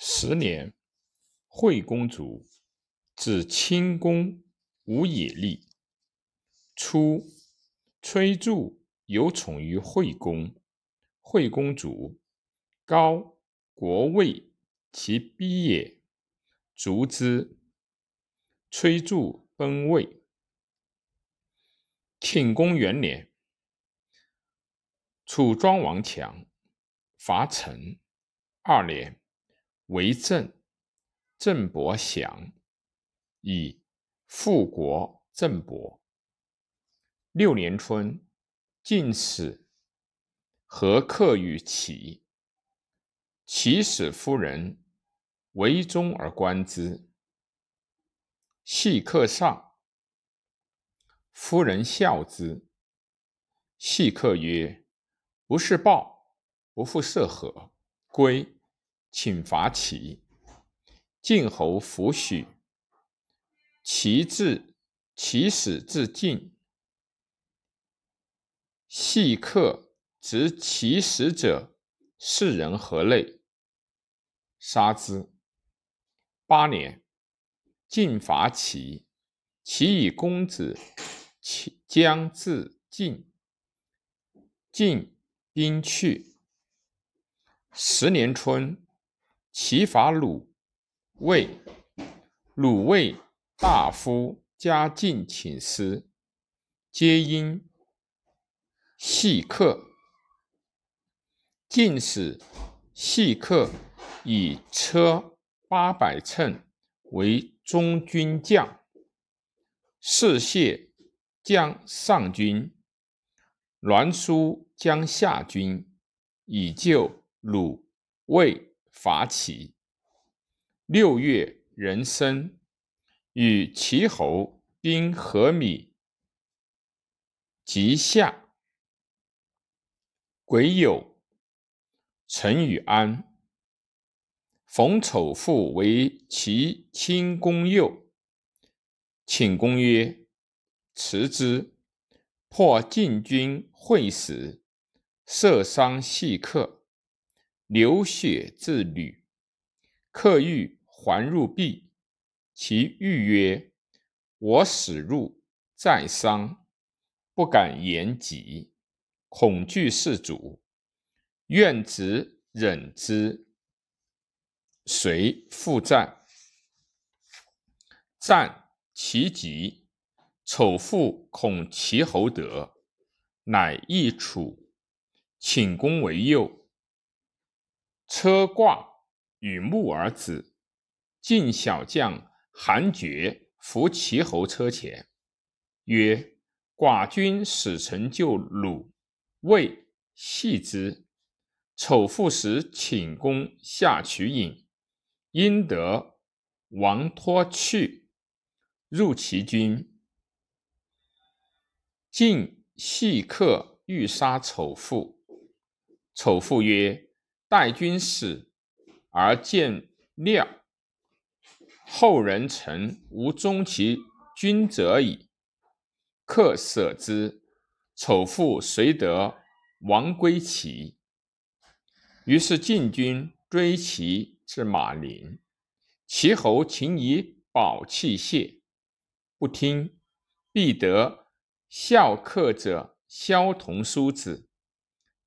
[0.00, 0.74] 十年，
[1.48, 2.46] 惠公主
[3.16, 4.44] 至清宫
[4.84, 5.66] 无野吏。
[6.76, 7.26] 初，
[8.00, 10.54] 崔杼有宠于惠公，
[11.20, 12.20] 惠公主
[12.84, 13.36] 高
[13.74, 14.52] 国位
[14.92, 16.00] 其逼也，
[16.76, 17.58] 逐之。
[18.70, 20.22] 崔杼奔魏。
[22.20, 23.32] 庆公元年，
[25.26, 26.46] 楚庄王强，
[27.16, 27.98] 伐陈。
[28.62, 29.17] 二年。
[29.88, 30.52] 为郑，
[31.38, 32.52] 郑伯祥，
[33.40, 33.82] 以
[34.26, 36.02] 复国郑伯。
[37.32, 38.22] 六年春，
[38.82, 39.66] 晋使
[40.66, 42.22] 和客与齐，
[43.46, 44.84] 齐使夫人
[45.52, 47.08] 为中而观之。
[48.64, 49.78] 戏客上，
[51.32, 52.68] 夫人笑之。
[53.78, 54.84] 戏客曰
[55.48, 56.34] ：“不是报，
[56.74, 57.72] 不复涉河，
[58.08, 58.54] 归。”
[59.10, 60.22] 请伐齐，
[61.20, 62.46] 晋侯弗许。
[63.82, 64.74] 齐至，
[65.14, 66.54] 齐使至晋，
[68.86, 71.74] 系客执其使者，
[72.18, 73.40] 是人何类？
[74.58, 75.30] 杀之。
[76.46, 77.02] 八年，
[77.86, 79.06] 晋伐齐，
[79.62, 80.78] 齐以公子
[81.86, 83.30] 将至晋，
[84.70, 85.16] 晋
[85.52, 86.36] 兵去。
[87.72, 88.84] 十年春。
[89.60, 90.48] 齐伐鲁，
[91.14, 91.58] 魏，
[92.54, 93.16] 鲁魏
[93.56, 96.08] 大夫加晋请师，
[96.92, 97.68] 皆因
[98.96, 99.82] 细客。
[101.68, 102.40] 晋使
[102.94, 103.68] 细客
[104.22, 105.36] 以车
[105.66, 106.62] 八百乘
[107.10, 108.80] 为中军将，
[110.00, 110.90] 士燮
[111.42, 112.72] 将上军，
[113.80, 115.92] 栾书将下军，
[116.44, 117.84] 以救鲁
[118.26, 118.67] 魏。
[119.00, 119.76] 伐齐。
[120.86, 122.58] 六月，壬申，
[123.34, 125.94] 与齐侯兵何米，
[127.64, 128.48] 及下。
[130.44, 131.14] 癸酉，
[132.26, 133.32] 陈与安。
[134.66, 138.10] 冯丑父为齐清公右，
[139.24, 140.26] 请公曰
[140.96, 141.72] ：“辞之。”
[142.50, 144.60] 破晋军会死，
[145.24, 146.77] 射伤细客。
[147.68, 149.22] 流血自履，
[150.10, 151.90] 客欲还入壁，
[152.54, 153.72] 其欲曰
[154.38, 155.42] ：“我使入，
[155.76, 156.66] 在伤，
[157.34, 158.72] 不敢言疾，
[159.28, 160.62] 恐惧事主，
[161.48, 163.46] 愿直忍之。”
[164.86, 166.24] 遂复战，
[168.18, 169.86] 战其急，
[170.46, 172.74] 丑父恐其侯得，
[173.44, 174.70] 乃易楚，
[175.38, 176.57] 请公为右。
[178.08, 179.04] 车挂
[179.40, 180.54] 与木而止，
[181.20, 185.08] 晋小将韩厥伏齐侯车前，
[185.84, 186.38] 曰
[186.74, 188.90] ：“寡君使臣救鲁，
[189.40, 191.06] 魏系之。
[191.76, 194.66] 丑父使请公下取饮，
[195.32, 196.18] 因得
[196.70, 198.08] 王托去，
[198.88, 200.00] 入其军。
[202.10, 205.20] 晋系客欲杀丑父，
[206.14, 207.04] 丑父曰。”
[207.48, 208.50] 待君死
[209.10, 210.46] 而见料，
[211.86, 213.96] 后人臣无忠其
[214.36, 215.30] 君者矣。
[216.26, 217.42] 客舍之，
[217.96, 219.38] 丑父遂得
[219.80, 220.98] 王归齐。
[222.26, 225.38] 于是晋军追齐至马陵，
[226.06, 228.60] 齐侯请以宝器谢，
[229.38, 229.98] 不听，
[230.52, 231.28] 必得
[231.70, 234.50] 孝客者萧同叔子，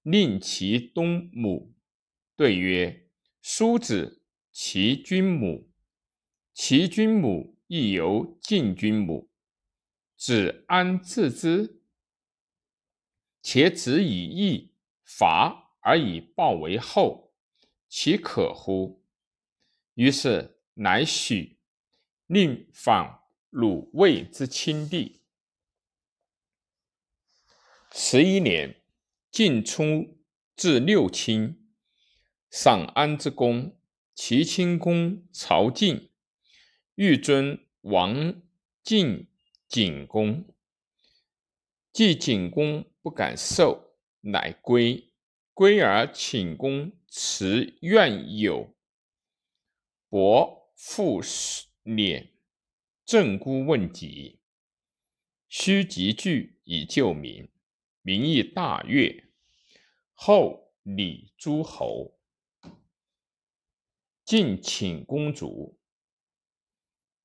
[0.04, 1.71] 令其东母。
[2.42, 3.08] 对曰
[3.40, 5.70] ：“叔子，其君母，
[6.56, 9.30] 其君母亦犹晋君母，
[10.18, 11.84] 子安自之？
[13.44, 17.32] 且子以义伐而以报为后，
[17.88, 19.06] 其可乎？”
[19.94, 21.60] 于是乃许，
[22.26, 23.22] 令访
[23.52, 25.22] 鲁卫之亲弟。
[27.92, 28.82] 十一年，
[29.30, 30.18] 晋出
[30.56, 31.61] 至六卿。
[32.52, 33.78] 上安之公，
[34.14, 36.10] 齐清公曹敬，
[36.96, 38.42] 欲尊王
[38.84, 39.30] 敬
[39.70, 40.44] 景公，
[41.94, 45.08] 既景公不敢受，乃归。
[45.54, 48.76] 归而请公辞愿有
[50.10, 51.22] 伯父
[51.86, 52.28] 敛，
[53.06, 54.40] 正姑问疾，
[55.48, 57.48] 须急具以救民，
[58.02, 59.24] 民亦大悦。
[60.14, 62.18] 后礼诸侯。
[64.24, 65.80] 晋请公主，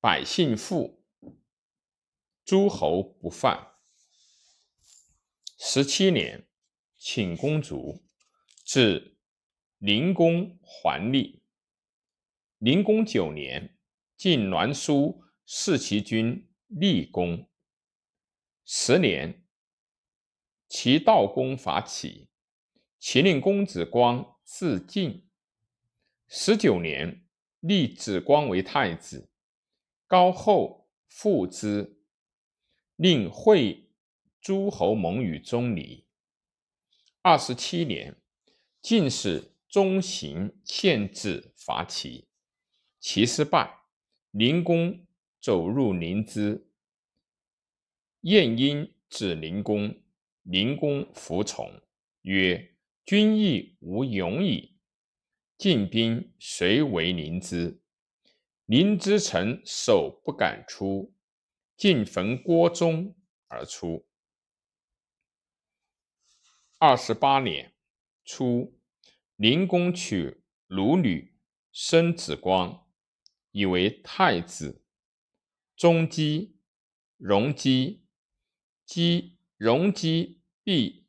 [0.01, 1.05] 百姓富，
[2.43, 3.75] 诸侯不犯。
[5.57, 6.49] 十七年，
[6.97, 8.03] 请公主
[8.65, 9.17] 至
[9.77, 11.43] 灵公还立。
[12.57, 13.77] 灵公九年，
[14.17, 17.49] 晋栾书弑其君立公。
[18.65, 19.45] 十年，
[20.67, 22.29] 齐悼公伐齐，
[22.99, 25.26] 齐令公子光自尽。
[26.29, 27.23] 十九年，
[27.61, 29.29] 立子光为太子，
[30.07, 32.01] 高后复之，
[32.97, 33.89] 令会
[34.41, 36.05] 诸侯盟与中离。
[37.21, 38.17] 二十七年，
[38.81, 42.27] 晋使中行献子伐齐。
[42.99, 43.79] 其失败，
[44.31, 45.07] 灵公
[45.39, 46.63] 走入临淄。
[48.21, 50.01] 晏婴指灵公，
[50.43, 51.81] 灵公服从，
[52.23, 52.75] 曰
[53.05, 54.73] ：“君亦无勇矣。”
[55.57, 57.79] 晋兵遂围临淄，
[58.65, 61.13] 临淄城守不敢出。
[61.75, 63.15] 尽焚郭中
[63.47, 64.07] 而出。
[66.79, 67.75] 二十八年
[68.25, 68.79] 初，
[69.35, 71.35] 灵公娶鲁女，
[71.71, 72.87] 生子光。
[73.51, 74.83] 以为太子，
[75.75, 76.59] 中姬、
[77.17, 78.05] 荣姬、
[78.85, 81.07] 姬荣姬毕，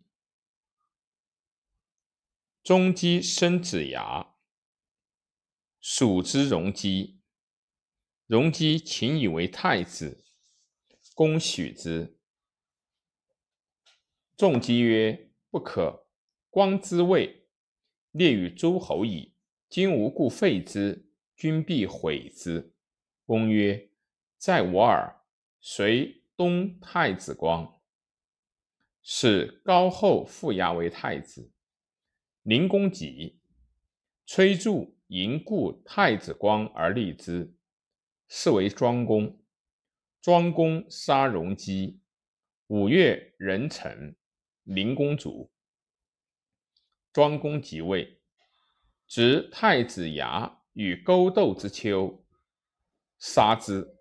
[2.63, 4.35] 中姬生子牙，
[5.81, 7.21] 属之容姬。
[8.27, 10.25] 容姬请以为太子，
[11.15, 12.19] 公许之。
[14.37, 16.07] 仲姬曰：“不可，
[16.51, 17.49] 光之位，
[18.11, 19.35] 列与诸侯矣，
[19.69, 22.75] 今无故废之。”君必悔之。
[23.25, 23.91] 公曰
[24.37, 25.15] ：“在我耳。”
[25.61, 27.81] 随东太子光，
[29.03, 31.53] 使高后复押为太子。
[32.43, 33.41] 灵公己，
[34.25, 37.55] 崔杼迎故太子光而立之，
[38.29, 39.39] 是为庄公。
[40.21, 42.01] 庄公杀荣姬。
[42.69, 44.17] 五月，壬辰，
[44.65, 45.51] 灵公主。
[47.13, 48.21] 庄公即位，
[49.07, 50.63] 执太子牙。
[50.75, 52.25] 与勾斗之秋，
[53.19, 53.97] 杀之。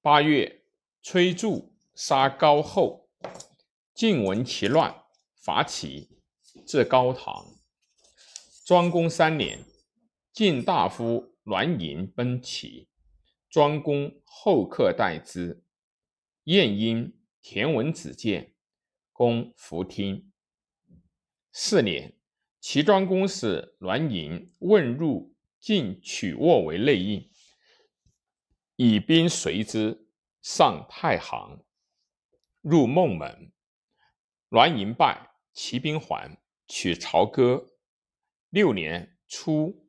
[0.00, 0.64] 八月，
[1.00, 3.08] 崔杼杀高后，
[3.94, 5.04] 晋闻其乱，
[5.36, 6.18] 伐齐，
[6.66, 7.61] 至高唐。
[8.64, 9.64] 庄公三年，
[10.32, 12.88] 晋大夫栾盈奔齐，
[13.50, 15.64] 庄公后客待之。
[16.44, 18.54] 晏婴、田文子见，
[19.12, 20.30] 公弗听。
[21.50, 22.16] 四年。
[22.60, 27.28] 齐庄公使栾盈问入晋曲沃为内应，
[28.76, 30.06] 以兵随之
[30.40, 31.64] 上太行，
[32.60, 33.52] 入孟门。
[34.50, 37.71] 栾盈败，齐兵还，取朝歌。
[38.52, 39.88] 六年初，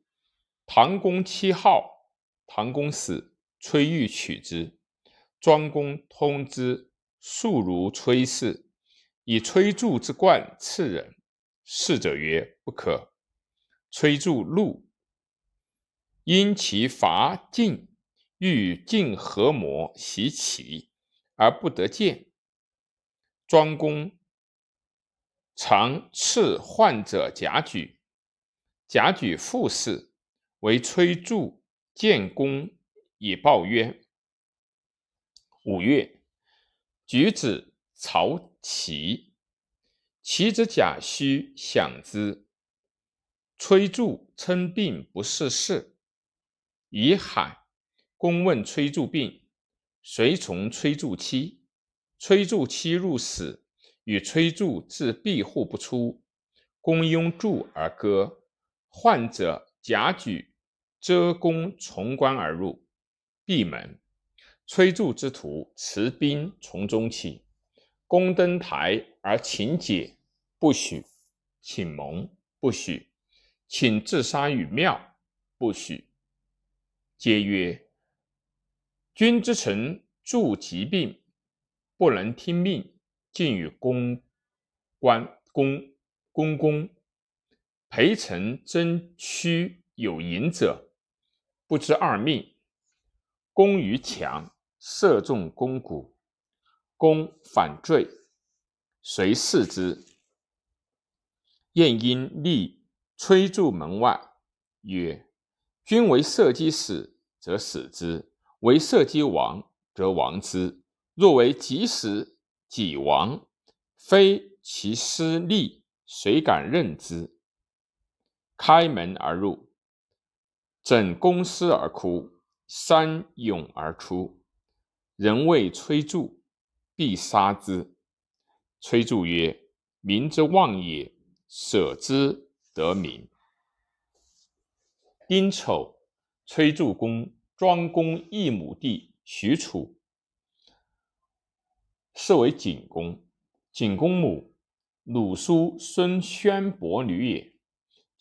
[0.65, 2.07] 唐公七号，
[2.47, 4.79] 唐公死，崔玉取之。
[5.41, 6.89] 庄公通之，
[7.19, 8.69] 素如崔氏，
[9.25, 11.13] 以崔杼之冠赐人。
[11.65, 13.11] 逝者曰：“不可。”
[13.91, 14.89] 崔杼怒，
[16.23, 17.89] 因其伐晋，
[18.37, 20.89] 欲与晋合谋袭齐，
[21.35, 22.27] 而不得见。
[23.45, 24.17] 庄公
[25.53, 27.99] 常赐患者甲举，
[28.93, 30.11] 甲举复事，
[30.59, 31.57] 为崔杼
[31.95, 32.69] 见公
[33.17, 33.99] 以报冤。
[35.65, 36.21] 五月，
[37.07, 39.33] 举子曹齐。
[40.21, 42.45] 其子贾诩享之。
[43.57, 45.95] 崔杼称病不是事，
[46.89, 47.65] 以海。
[48.15, 49.41] 公问崔杼病，
[50.03, 51.63] 随从崔杼妻。
[52.19, 53.65] 崔杼妻入室，
[54.03, 56.23] 与崔杼至闭户不出。
[56.79, 58.41] 公拥柱而歌。
[58.95, 60.53] 患者贾举
[60.99, 62.85] 遮公从关而入，
[63.43, 63.99] 闭门。
[64.67, 67.43] 崔杼之徒持兵从中起。
[68.05, 70.15] 公登台而请解，
[70.59, 71.01] 不许；
[71.59, 73.07] 请盟，不许；
[73.67, 75.17] 请自杀于庙，
[75.57, 76.07] 不许。
[77.17, 77.89] 皆曰
[79.15, 81.19] ：“君之臣助疾病，
[81.97, 82.93] 不能听命，
[83.31, 84.21] 尽与公
[84.99, 85.81] 关公
[86.31, 86.87] 公公。
[87.95, 90.89] 陪臣争趋有隐者，
[91.67, 92.55] 不知二命。
[93.51, 96.17] 公于墙，射中肱骨。”
[96.97, 98.09] 弓反坠，
[99.03, 100.03] 遂弑之。
[101.73, 102.83] 晏婴立
[103.15, 104.19] 崔杼门外，
[104.81, 105.29] 曰
[105.85, 108.31] ：“君为射击死，则死之；
[108.61, 110.81] 为射击亡，则亡之。
[111.13, 113.47] 若为己死己亡，
[113.95, 117.29] 非其私利，谁敢任之？”
[118.65, 119.67] 开门而入，
[120.81, 122.29] 枕宫丝而哭，
[122.65, 124.41] 山涌而出。
[125.17, 126.37] 人谓崔杼，
[126.95, 127.93] 必杀之。
[128.79, 129.59] 崔杼曰
[129.99, 131.13] ：“民之望也，
[131.45, 133.27] 舍之得民。”
[135.27, 135.97] 丁丑，
[136.45, 139.93] 崔杼公庄公一亩地许褚，
[142.15, 143.21] 是为景公。
[143.73, 144.55] 景公母
[145.03, 147.52] 鲁叔孙宣伯女也。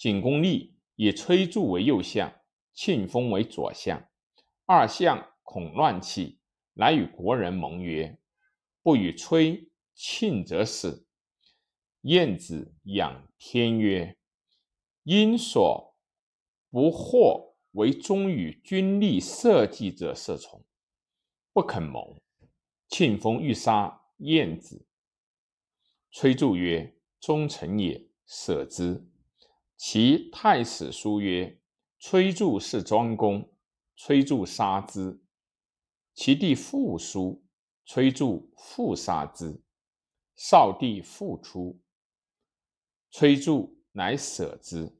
[0.02, 2.40] 景公立，以崔杼为右相，
[2.72, 4.04] 庆封为左相。
[4.66, 6.40] 二相恐乱气。
[6.72, 8.18] 乃与国人盟曰
[8.82, 11.06] ：“不与崔庆则死。”
[12.02, 14.18] 晏子仰天曰
[15.04, 15.96] ：“因所
[16.68, 20.64] 不惑为忠与君立社稷者社从，
[21.52, 22.20] 不肯盟。”
[22.90, 24.84] 庆封欲杀晏子。
[26.10, 29.06] 崔杼曰：“忠臣也，舍之。”
[29.84, 31.58] 其太史书曰
[31.98, 33.52] ：“崔杼是庄公。”
[33.98, 35.20] 崔杼杀之。
[36.14, 37.44] 其弟复书，
[37.84, 39.60] 崔杼复杀之。
[40.36, 41.82] 少帝复出，
[43.10, 44.96] 崔杼乃舍之。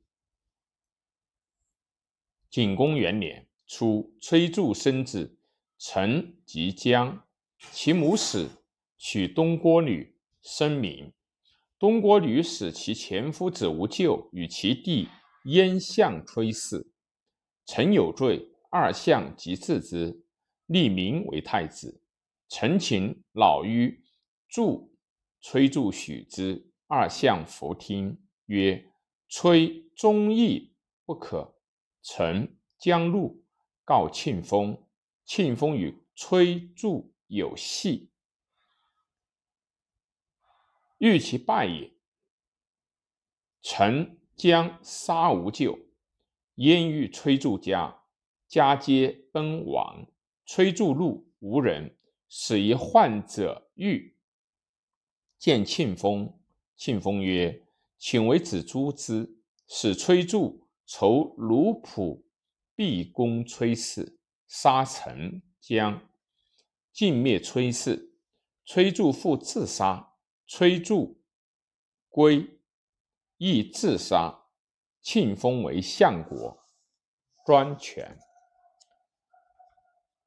[2.50, 5.38] 景公元年初，崔杼生子
[5.78, 7.24] 成及姜，
[7.70, 8.50] 其母死，
[8.98, 11.12] 娶东郭女，生民。
[11.82, 15.08] 东郭女使其前夫子无咎，与其弟
[15.46, 16.92] 燕相崔氏。
[17.66, 20.22] 臣有罪，二相即治之。
[20.66, 22.00] 立明为太子，
[22.48, 24.00] 陈情老于
[24.48, 24.94] 助
[25.40, 28.92] 崔杼许之，二相弗听，曰
[29.28, 31.56] ：“崔忠义不可。”
[32.00, 33.42] 臣将怒，
[33.84, 34.80] 告庆封。
[35.24, 38.11] 庆封与崔杼有隙，
[41.02, 41.90] 欲其败也。
[43.60, 45.76] 臣将杀无咎，
[46.54, 48.04] 焉欲崔杼家，
[48.46, 50.06] 家皆奔亡。
[50.46, 51.96] 崔杼怒，无人，
[52.28, 54.16] 使一患者欲。
[55.38, 56.38] 见庆丰，
[56.76, 57.64] 庆丰曰
[57.98, 62.24] ：“请为子诛之。”使崔杼仇卢普
[62.76, 66.08] 毕攻崔氏，杀臣将，
[66.92, 68.14] 尽灭崔氏。
[68.64, 70.11] 崔杼复自杀，
[70.46, 71.16] 崔杼
[72.08, 72.58] 归，
[73.38, 74.40] 亦自杀。
[75.00, 76.64] 庆封为相国，
[77.44, 78.16] 专权。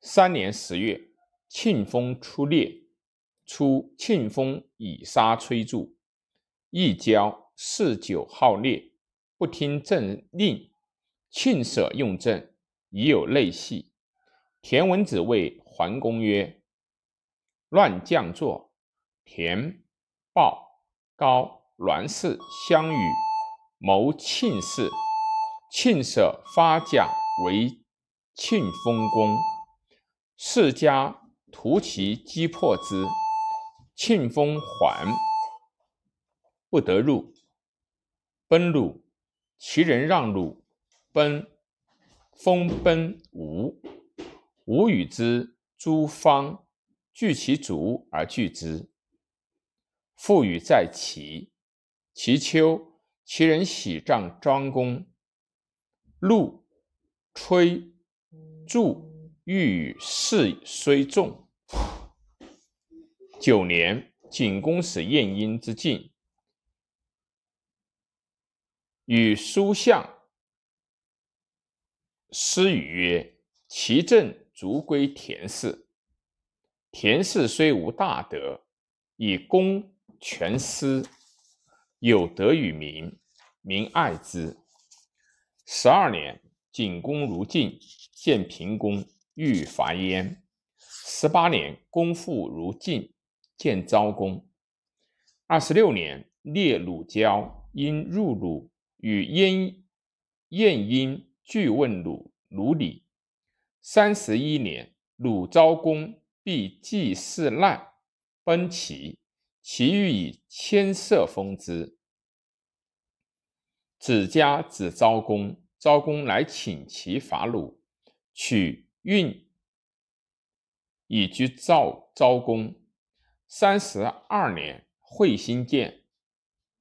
[0.01, 0.99] 三年十月，
[1.47, 2.83] 庆封出猎，
[3.45, 5.95] 初，庆封以杀崔杼。
[6.71, 8.91] 一交嗜酒好猎，
[9.37, 10.73] 不听政令。
[11.29, 12.53] 庆舍用政，
[12.89, 13.93] 已有内隙。
[14.61, 16.61] 田文子谓桓公曰
[17.69, 18.73] ：“乱将作，
[19.23, 19.84] 田、
[20.35, 20.81] 鲍、
[21.15, 22.37] 高、栾氏
[22.67, 23.11] 相与，
[23.77, 24.91] 谋庆氏。
[25.71, 27.09] 庆舍发甲
[27.45, 27.79] 为
[28.33, 29.37] 庆封公。”
[30.35, 31.21] 世家
[31.53, 33.05] 图其击破之，
[33.95, 35.07] 庆封还
[36.69, 37.33] 不得入，
[38.49, 39.05] 奔鲁。
[39.57, 40.65] 其人让鲁，
[41.13, 41.49] 奔
[42.33, 43.81] 封奔吴。
[44.65, 46.65] 吴与之诸方，
[47.13, 48.89] 聚其族而拒之。
[50.15, 51.51] 复与在齐。
[52.13, 55.05] 其秋，其人喜仗庄公。
[56.19, 56.65] 陆
[57.33, 57.93] 吹
[58.67, 59.13] 祝。
[59.47, 61.47] 欲与事虽重，
[63.39, 66.11] 九年，景公使晏婴之晋，
[69.05, 70.17] 与叔相
[72.31, 73.37] 师语曰
[73.69, 75.87] ：“其政逐归田氏。
[76.89, 78.65] 田氏虽无大德，
[79.15, 81.07] 以公全私，
[81.99, 83.17] 有德于民，
[83.61, 84.57] 民爱之。”
[85.65, 86.41] 十二年，
[86.71, 87.79] 景公如晋，
[88.13, 89.05] 见平公。
[89.35, 90.43] 欲伐燕。
[90.77, 93.13] 十八年，公复如晋，
[93.57, 94.47] 见昭公。
[95.45, 99.83] 二十六年，列鲁交因入鲁，与燕
[100.49, 103.03] 晏婴俱问鲁鲁礼。
[103.81, 107.89] 三十一年，鲁昭公必祭祀难，
[108.45, 109.17] 奔齐，
[109.67, 111.97] 其欲以千色封之。
[113.97, 117.81] 子家子昭公，昭公乃请其伐鲁，
[118.31, 118.87] 取。
[119.01, 119.49] 运
[121.07, 122.79] 以居赵昭公
[123.47, 126.03] 三十二年，会兴建，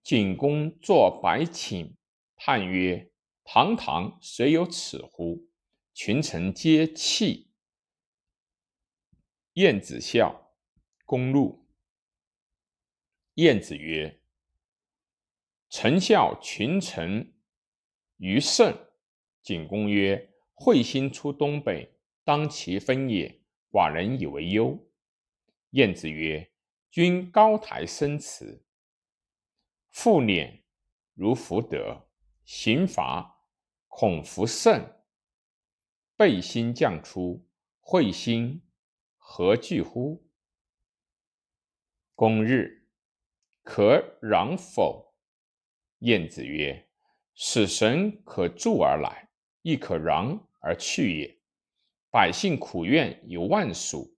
[0.03, 1.97] 景公作白寝，
[2.37, 3.11] 叹曰
[3.45, 5.49] ：“堂堂谁有此乎？”
[5.95, 7.51] 群臣皆泣。
[9.55, 10.53] 晏子笑，
[11.07, 11.64] 公怒。
[13.35, 14.21] 晏子曰
[15.69, 17.35] ：“臣笑群臣
[18.19, 18.79] 于盛。
[19.43, 23.41] 景公曰：“彗星出东北，当其分也。
[23.73, 24.79] 寡人以为忧。”
[25.71, 26.49] 晏子曰
[26.93, 28.65] ：“君高台生辞，
[29.91, 30.61] 复敛
[31.15, 32.09] 如福德，
[32.45, 33.49] 刑罚
[33.89, 34.95] 恐弗胜。
[36.17, 37.49] 背心将出，
[37.81, 38.63] 彗星
[39.17, 40.25] 何惧乎？”
[42.15, 42.84] 公日，
[43.65, 45.15] 可攘否？
[46.01, 46.87] 晏子曰
[47.35, 49.31] ：“使神可助而来。”
[49.63, 51.39] 亦可攘而去也。
[52.11, 54.15] 百姓苦怨有万数，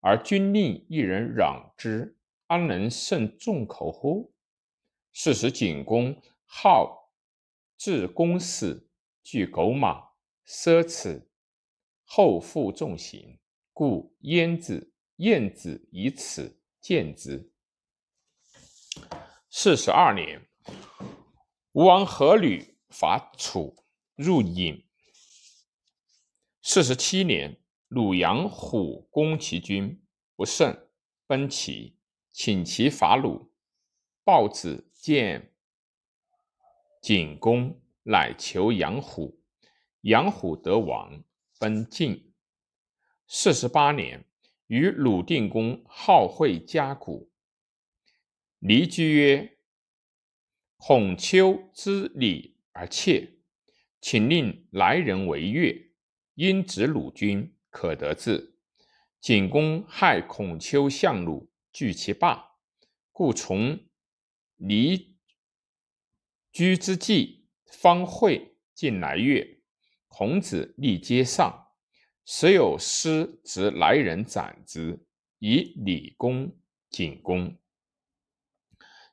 [0.00, 4.34] 而君令一人攘之，安能胜众口乎？
[5.12, 6.14] 是时景公
[6.44, 7.10] 好
[7.78, 8.86] 治公事，
[9.22, 10.10] 惧狗马，
[10.46, 11.26] 奢侈，
[12.04, 13.38] 后负重刑，
[13.72, 17.49] 故燕子晏子以此见之。
[19.52, 20.48] 四十二年，
[21.72, 24.84] 吴王阖闾伐楚，入郢。
[26.62, 30.00] 四十七年，鲁阳虎攻其军
[30.36, 30.86] 不胜，
[31.26, 31.98] 奔齐，
[32.30, 33.52] 请其伐鲁。
[34.22, 35.52] 豹子见
[37.02, 39.42] 景公，乃求养虎。
[40.02, 41.24] 养虎得王，
[41.58, 42.32] 奔晋。
[43.26, 44.24] 四十八年，
[44.68, 47.29] 与鲁定公好会嘉谷。
[48.60, 49.58] 离居曰
[50.76, 53.38] ：“孔丘知礼而切，
[54.00, 55.90] 请令来人为乐。”
[56.36, 58.56] 因指鲁军可得志，
[59.20, 62.52] 景公害孔丘相鲁，惧其霸，
[63.12, 63.78] 故从
[64.56, 65.16] 离
[66.50, 69.62] 居之际，方会进来乐。
[70.08, 71.68] 孔子立阶上，
[72.24, 75.06] 时有师执来人斩之，
[75.38, 76.56] 以礼公
[76.88, 77.59] 景公，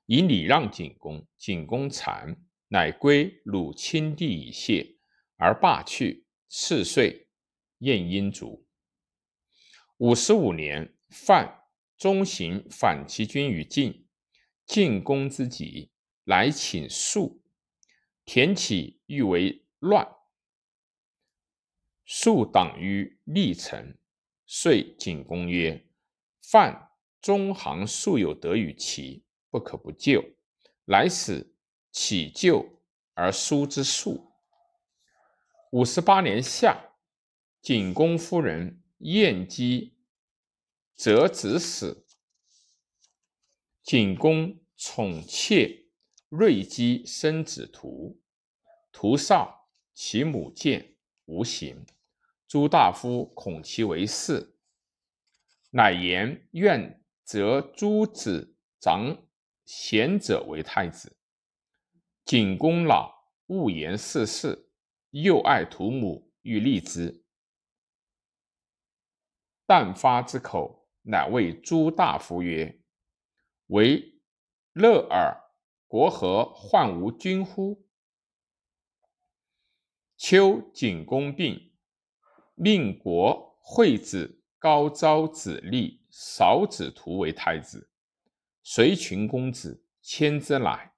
[0.07, 1.25] 以礼让景公。
[1.37, 2.35] 景公惭，
[2.69, 4.97] 乃归鲁亲弟以谢，
[5.35, 6.25] 而罢去。
[6.49, 7.27] 四岁，
[7.79, 8.65] 晏婴卒。
[9.97, 11.65] 五十五年，范
[11.97, 14.07] 中行反其君于晋，
[14.65, 15.91] 晋公之急，
[16.23, 17.41] 来请恕。
[18.23, 20.07] 田启欲为乱，
[22.05, 23.97] 恕党于历城，
[24.45, 25.85] 遂景公曰
[26.41, 26.91] ：“范
[27.21, 29.23] 中行素有德于齐，
[29.57, 30.23] 不可不救。
[30.85, 31.53] 来使
[31.91, 32.79] 起救
[33.13, 34.31] 而书之恕。”
[35.71, 36.91] 五十八年夏，
[37.61, 39.97] 景公夫人晏姬
[40.95, 42.05] 则子死。
[43.83, 45.87] 景公宠妾
[46.29, 48.21] 瑞姬生子图，
[48.91, 51.85] 图少，其母见，无行。
[52.47, 54.51] 诸大夫恐其为嗣，
[55.71, 59.26] 乃言愿择诸子长
[59.67, 61.17] 贤者为太子。
[62.23, 63.13] 景公老，
[63.47, 64.71] 勿言世事。
[65.11, 67.25] 又爱屠母，欲立之。
[69.65, 72.81] 旦发之口，乃谓诸大夫曰
[73.67, 74.21] ：“为
[74.73, 75.35] 乐尔，
[75.87, 77.87] 国何患无君乎？”
[80.15, 81.73] 秋，景公病，
[82.55, 87.86] 命国惠子高昭子立少子图为太子，
[88.69, 90.91] 随群公子迁之来。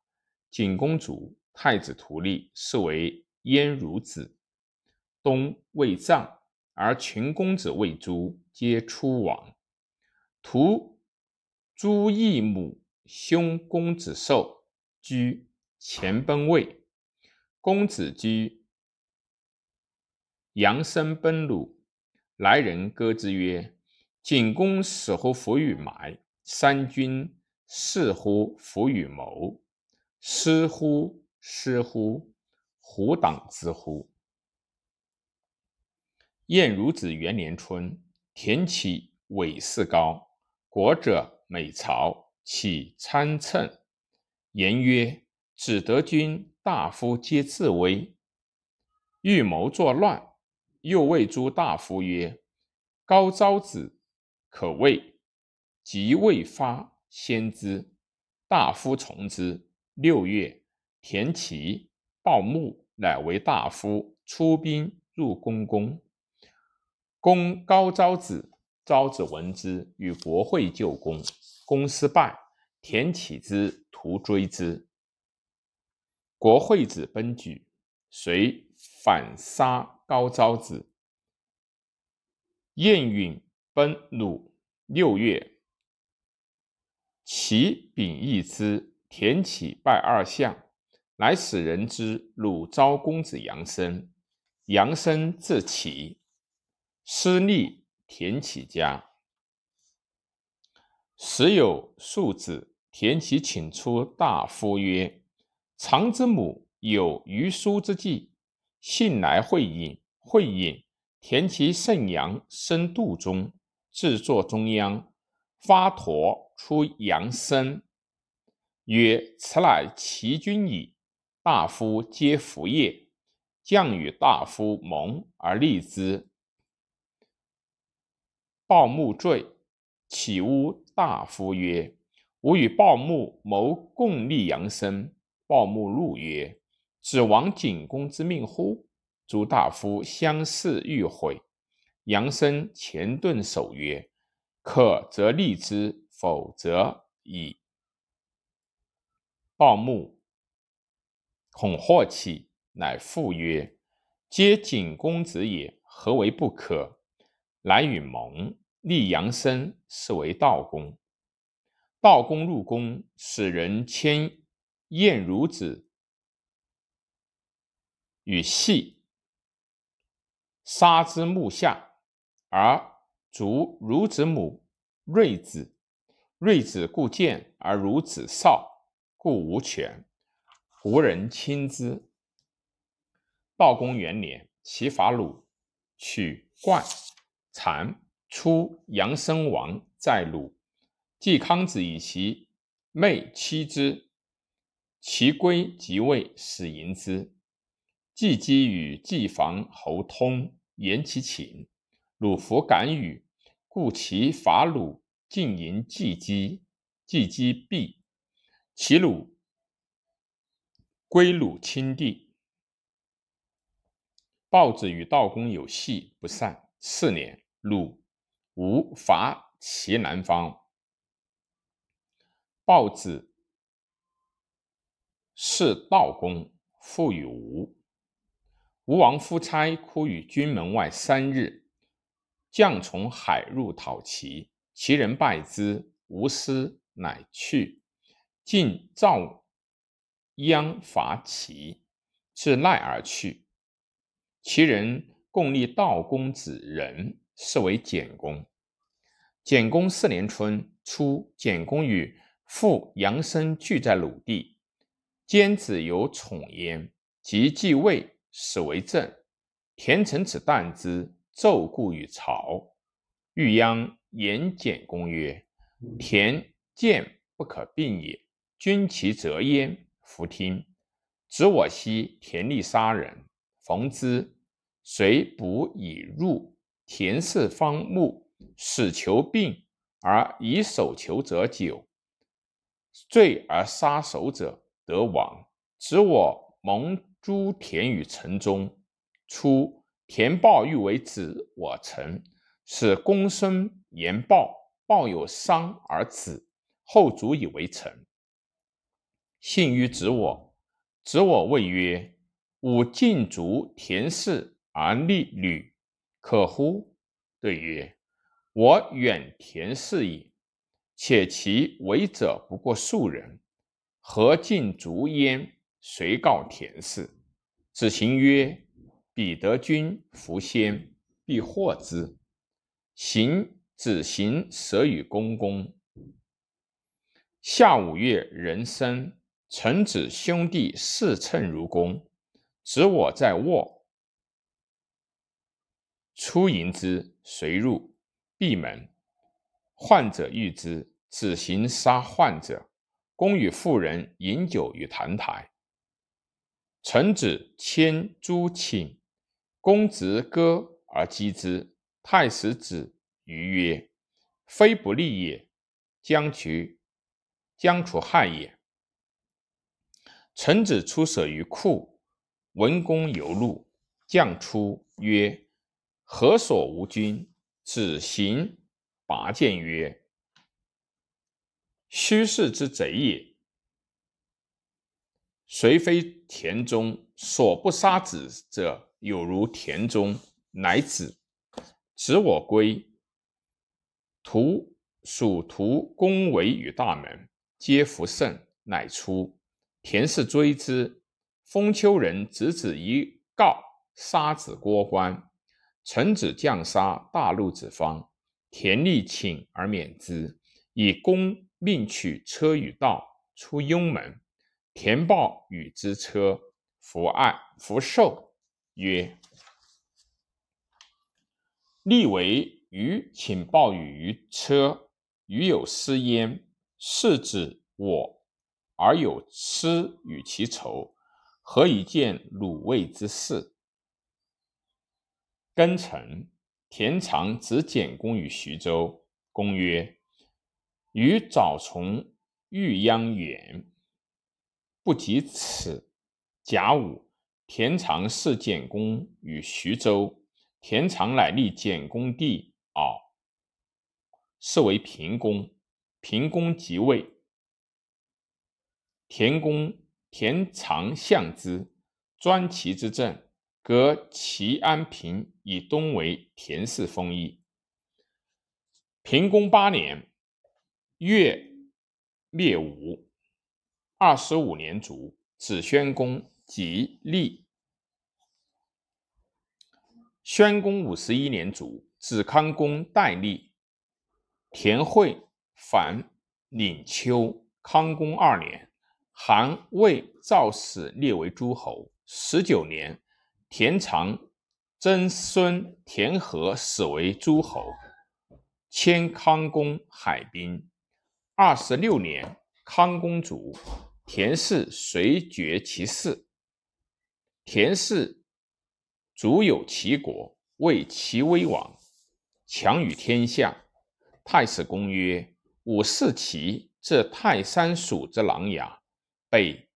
[0.49, 3.23] 景公主，太子图立，是为。
[3.43, 4.36] 燕孺子，
[5.21, 6.39] 东魏葬，
[6.73, 9.55] 而群公子魏诸皆出亡。
[10.41, 10.99] 屠
[11.75, 14.65] 朱义母兄公子寿
[14.99, 16.82] 居前奔魏，
[17.62, 18.65] 公子居
[20.53, 21.79] 扬声奔鲁，
[22.36, 23.77] 来人歌之曰
[24.23, 27.38] ：“景公死后弗与埋，三军
[27.69, 29.62] 似乎弗与谋，
[30.19, 32.34] 失乎失乎。”
[32.82, 34.10] 虎党之乎？
[36.47, 38.01] 晏孺子元年春，
[38.34, 40.32] 田启伟士高，
[40.67, 43.71] 国者美朝，启参乘，
[44.53, 45.21] 言曰
[45.55, 48.15] ：“子德君大夫皆自危，
[49.21, 50.34] 欲谋作乱。”
[50.82, 52.41] 又谓诸大夫曰
[53.05, 53.99] ：“高昭子
[54.49, 55.19] 可畏，
[55.84, 57.89] 即未发，先之。”
[58.48, 59.67] 大夫从之。
[59.93, 60.63] 六月，
[61.02, 61.89] 田齐。
[62.22, 66.02] 鲍穆乃为大夫，出兵入宫宫。
[67.19, 68.52] 公高昭子，
[68.86, 71.22] 昭子闻之，与国会救公。
[71.65, 72.38] 公失败，
[72.82, 74.88] 田启之徒追之。
[76.38, 77.67] 国惠子奔举，
[78.10, 78.67] 遂
[79.04, 80.91] 反杀高昭子。
[82.76, 83.41] 晏允
[83.74, 84.54] 奔鲁。
[84.86, 85.59] 六月，
[87.32, 90.63] 齐秉义之，田启拜二相。
[91.18, 94.10] 乃使人之鲁昭公子杨生。
[94.65, 96.18] 杨生字启，
[97.06, 99.12] 师立田启家。
[101.20, 105.22] 时有庶子，田启请出大夫曰
[105.78, 108.32] ：“常之母有余书之计，
[108.82, 110.02] 信来会饮。
[110.18, 110.84] 会饮，
[111.22, 113.54] 田其圣阳生肚中，
[113.92, 115.09] 制作中央，
[115.62, 117.82] 发陀出阳生，
[118.86, 120.95] 曰：‘此乃齐君矣。’
[121.43, 123.06] 大夫皆服业。”
[123.62, 126.28] 将与大夫盟而立之。
[128.65, 129.45] 鲍木坠，
[130.08, 131.95] 岂诬大夫曰
[132.41, 135.13] ：“吾与鲍木谋共立阳生。”
[135.45, 136.60] 鲍木怒曰
[137.04, 138.88] ：“指王景公之命乎？”
[139.28, 141.39] 诸大夫相视欲毁。
[142.06, 144.10] 杨生前顿守曰
[144.71, 147.60] ：“可则立之，否则已。”
[149.58, 150.21] 鲍木
[151.49, 152.51] 恐祸起。
[152.73, 153.79] 乃复曰
[154.29, 156.99] ：“皆景公子也，何为不可？”
[157.63, 160.95] 乃与盟立阳生，是为道公。
[161.99, 164.38] 道公入宫，使人牵
[164.89, 165.89] 晏孺子
[168.23, 169.03] 与系，
[170.63, 171.95] 杀之木下，
[172.49, 172.88] 而
[173.32, 174.63] 卒孺子母
[175.06, 175.76] 睿子。
[176.38, 178.86] 睿子故贱，而孺子少，
[179.18, 180.06] 故无权。
[180.70, 182.10] 胡人亲之。
[183.58, 185.46] 道公元年，齐伐鲁，
[185.98, 186.84] 取冠、
[187.52, 190.56] 残，出杨生王在鲁。
[191.20, 192.48] 季康子以其
[192.94, 194.10] 妹妻之，
[195.02, 197.34] 其归即位，使迎之。
[198.13, 201.68] 季姬与季房侯通言其请，
[202.19, 203.25] 鲁弗敢与，
[203.69, 206.65] 故其伐鲁，进迎季姬，
[207.05, 208.03] 季姬避，
[208.75, 209.38] 齐鲁
[211.08, 212.34] 归鲁亲地。
[214.49, 216.69] 鲍子与道公有隙不善。
[216.82, 218.03] 次年，鲁、
[218.55, 220.60] 吴伐齐南方。
[222.65, 223.34] 鲍子
[225.34, 227.77] 是道公，复与吴。
[228.84, 231.68] 吴王夫差哭于军门外三日，
[232.51, 237.81] 将从海入讨齐，齐人败之，无师乃去。
[238.43, 239.45] 晋赵
[240.35, 241.83] 鞅伐齐，
[242.33, 243.45] 至赖而去。
[244.41, 248.45] 齐人共立道公子仁，是为简公。
[249.43, 254.57] 简公四年春，初，简公与父杨生聚在鲁地，
[255.27, 259.13] 兼子有宠焉，即继位，始为政。
[259.75, 262.75] 田成子旦之，奏故于朝。
[263.34, 265.45] 欲鞅言简公曰
[265.97, 268.19] ：“田见不可并也，
[268.58, 270.65] 君其责焉。”弗听。
[271.30, 273.25] 子我昔田利杀人。
[273.63, 274.36] 逢之，
[274.84, 279.65] 遂捕以入田氏方木，使求病
[280.02, 281.88] 而以手求者久，
[283.08, 285.47] 罪而杀守者得亡。
[285.78, 288.78] 子我蒙诸田于城中，
[289.25, 289.79] 初
[290.10, 292.24] 田豹欲为子我臣，
[292.65, 296.48] 使公孙言豹，豹有伤而止，
[296.84, 298.08] 后主以为臣。
[299.39, 300.56] 信于子我，
[301.04, 302.15] 子我问曰。
[302.62, 305.74] 吾尽足田氏而立吕，
[306.19, 306.93] 可乎？
[307.39, 307.95] 对曰
[308.52, 310.34] ：“我远田氏矣，
[310.95, 313.39] 且其为者不过数人，
[314.02, 315.56] 何尽足焉？
[315.80, 317.10] 遂告田氏。
[317.72, 318.62] 子行曰
[319.19, 322.17] ：‘彼得君弗先，必获之。’
[322.95, 325.75] 行子行舍与公公。
[327.41, 332.10] 夏五月，壬申，臣子兄弟侍称如公。
[332.63, 333.86] 子我在卧，
[336.15, 337.93] 出迎之，随入，
[338.38, 338.89] 闭门。
[339.73, 342.69] 患者遇之，子行杀患者。
[343.17, 345.51] 公与妇人饮酒于坛台。
[346.82, 348.97] 臣子牵诸寝，
[349.69, 351.75] 公执戈而击之。
[352.01, 353.91] 太史子于曰
[354.49, 355.47] ：“非不利也，
[356.01, 356.49] 将除
[357.55, 358.58] 将除害也。”
[360.34, 361.99] 臣子出舍于库。
[362.53, 363.69] 文公游路，
[364.08, 365.45] 将出曰
[366.01, 368.58] ：“何所无君？”子行
[369.05, 370.03] 拔剑曰
[371.89, 373.36] ：“虚室之贼也。
[375.45, 380.19] 虽非田中，所不杀子者，有如田中。”
[380.51, 381.15] 乃止。
[381.95, 382.89] 止我归，
[384.23, 389.38] 徒属徒恭维于大门，皆服胜，乃出。
[389.83, 391.03] 田氏追之，
[391.45, 393.62] 封丘人子子一告，
[393.93, 395.29] 杀子郭关。
[395.83, 398.09] 臣子将杀大路子方，
[398.49, 400.39] 田力请而免之，
[400.73, 404.19] 以公命取车与道出雍门。
[404.73, 406.39] 田豹与之车，
[406.81, 408.29] 弗爱弗受，
[408.80, 409.18] 曰
[411.84, 414.89] ：“立为余请报与于车，
[415.26, 418.24] 余有失焉，是指我
[418.78, 420.96] 而有失与其仇，
[421.42, 423.54] 何以见鲁卫之事？”
[425.54, 426.30] 庚辰，
[426.70, 429.06] 田常子简公于徐州。
[429.34, 430.00] 公曰
[430.94, 432.13] ：“余早从
[432.48, 433.70] 豫央远，
[434.84, 435.92] 不及此。”
[436.44, 437.09] 甲午，
[437.49, 440.21] 田常弑简公于徐州。
[440.62, 443.12] 田常乃立简公弟敖，
[444.39, 445.49] 是为平公。
[445.99, 447.09] 平公即位，
[449.07, 449.75] 田公
[450.12, 451.73] 田常相之，
[452.19, 453.19] 专齐之政。
[453.63, 457.41] 革齐安平以东为田氏封邑。
[459.01, 460.12] 平公八年，
[460.99, 461.47] 越
[462.29, 463.09] 灭吴。
[463.97, 467.45] 二十五年卒，子宣公即立。
[470.23, 473.53] 宣公五十一年卒，子康公代立。
[474.49, 475.21] 田惠
[475.55, 476.09] 反
[476.49, 477.45] 领丘。
[477.62, 478.71] 康公二年，
[479.12, 481.91] 韩魏赵使列为诸侯。
[482.07, 482.99] 十九年。
[483.47, 484.17] 田常
[484.79, 487.63] 曾孙田和始为诸侯，
[488.71, 490.67] 迁康公海滨。
[491.35, 493.55] 二十六年，康公卒，
[494.05, 496.25] 田氏遂绝其嗣。
[497.51, 498.21] 田氏
[499.15, 501.79] 足有齐国，为齐威王，
[502.45, 503.65] 强于天下。
[504.23, 505.33] 太史公曰
[505.65, 508.77] ：“吾视齐，这泰山蜀之琅琊，
[509.31, 509.67] 北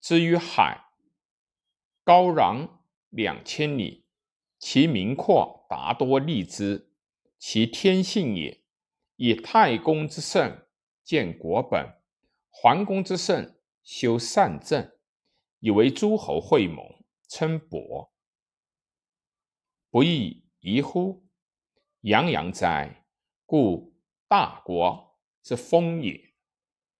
[0.00, 0.86] 之于海，
[2.02, 2.68] 高壤。”
[3.10, 4.04] 两千里，
[4.58, 6.90] 其民阔达多利之，
[7.38, 8.64] 其天性也。
[9.14, 10.66] 以太公之圣，
[11.04, 11.86] 建国本；
[12.50, 14.90] 桓公之圣，修善政，
[15.60, 16.84] 以为诸侯会盟，
[17.28, 18.12] 称伯，
[19.90, 21.26] 不亦宜乎？
[22.00, 23.06] 洋洋哉！
[23.44, 23.96] 故
[24.28, 26.25] 大国之风也。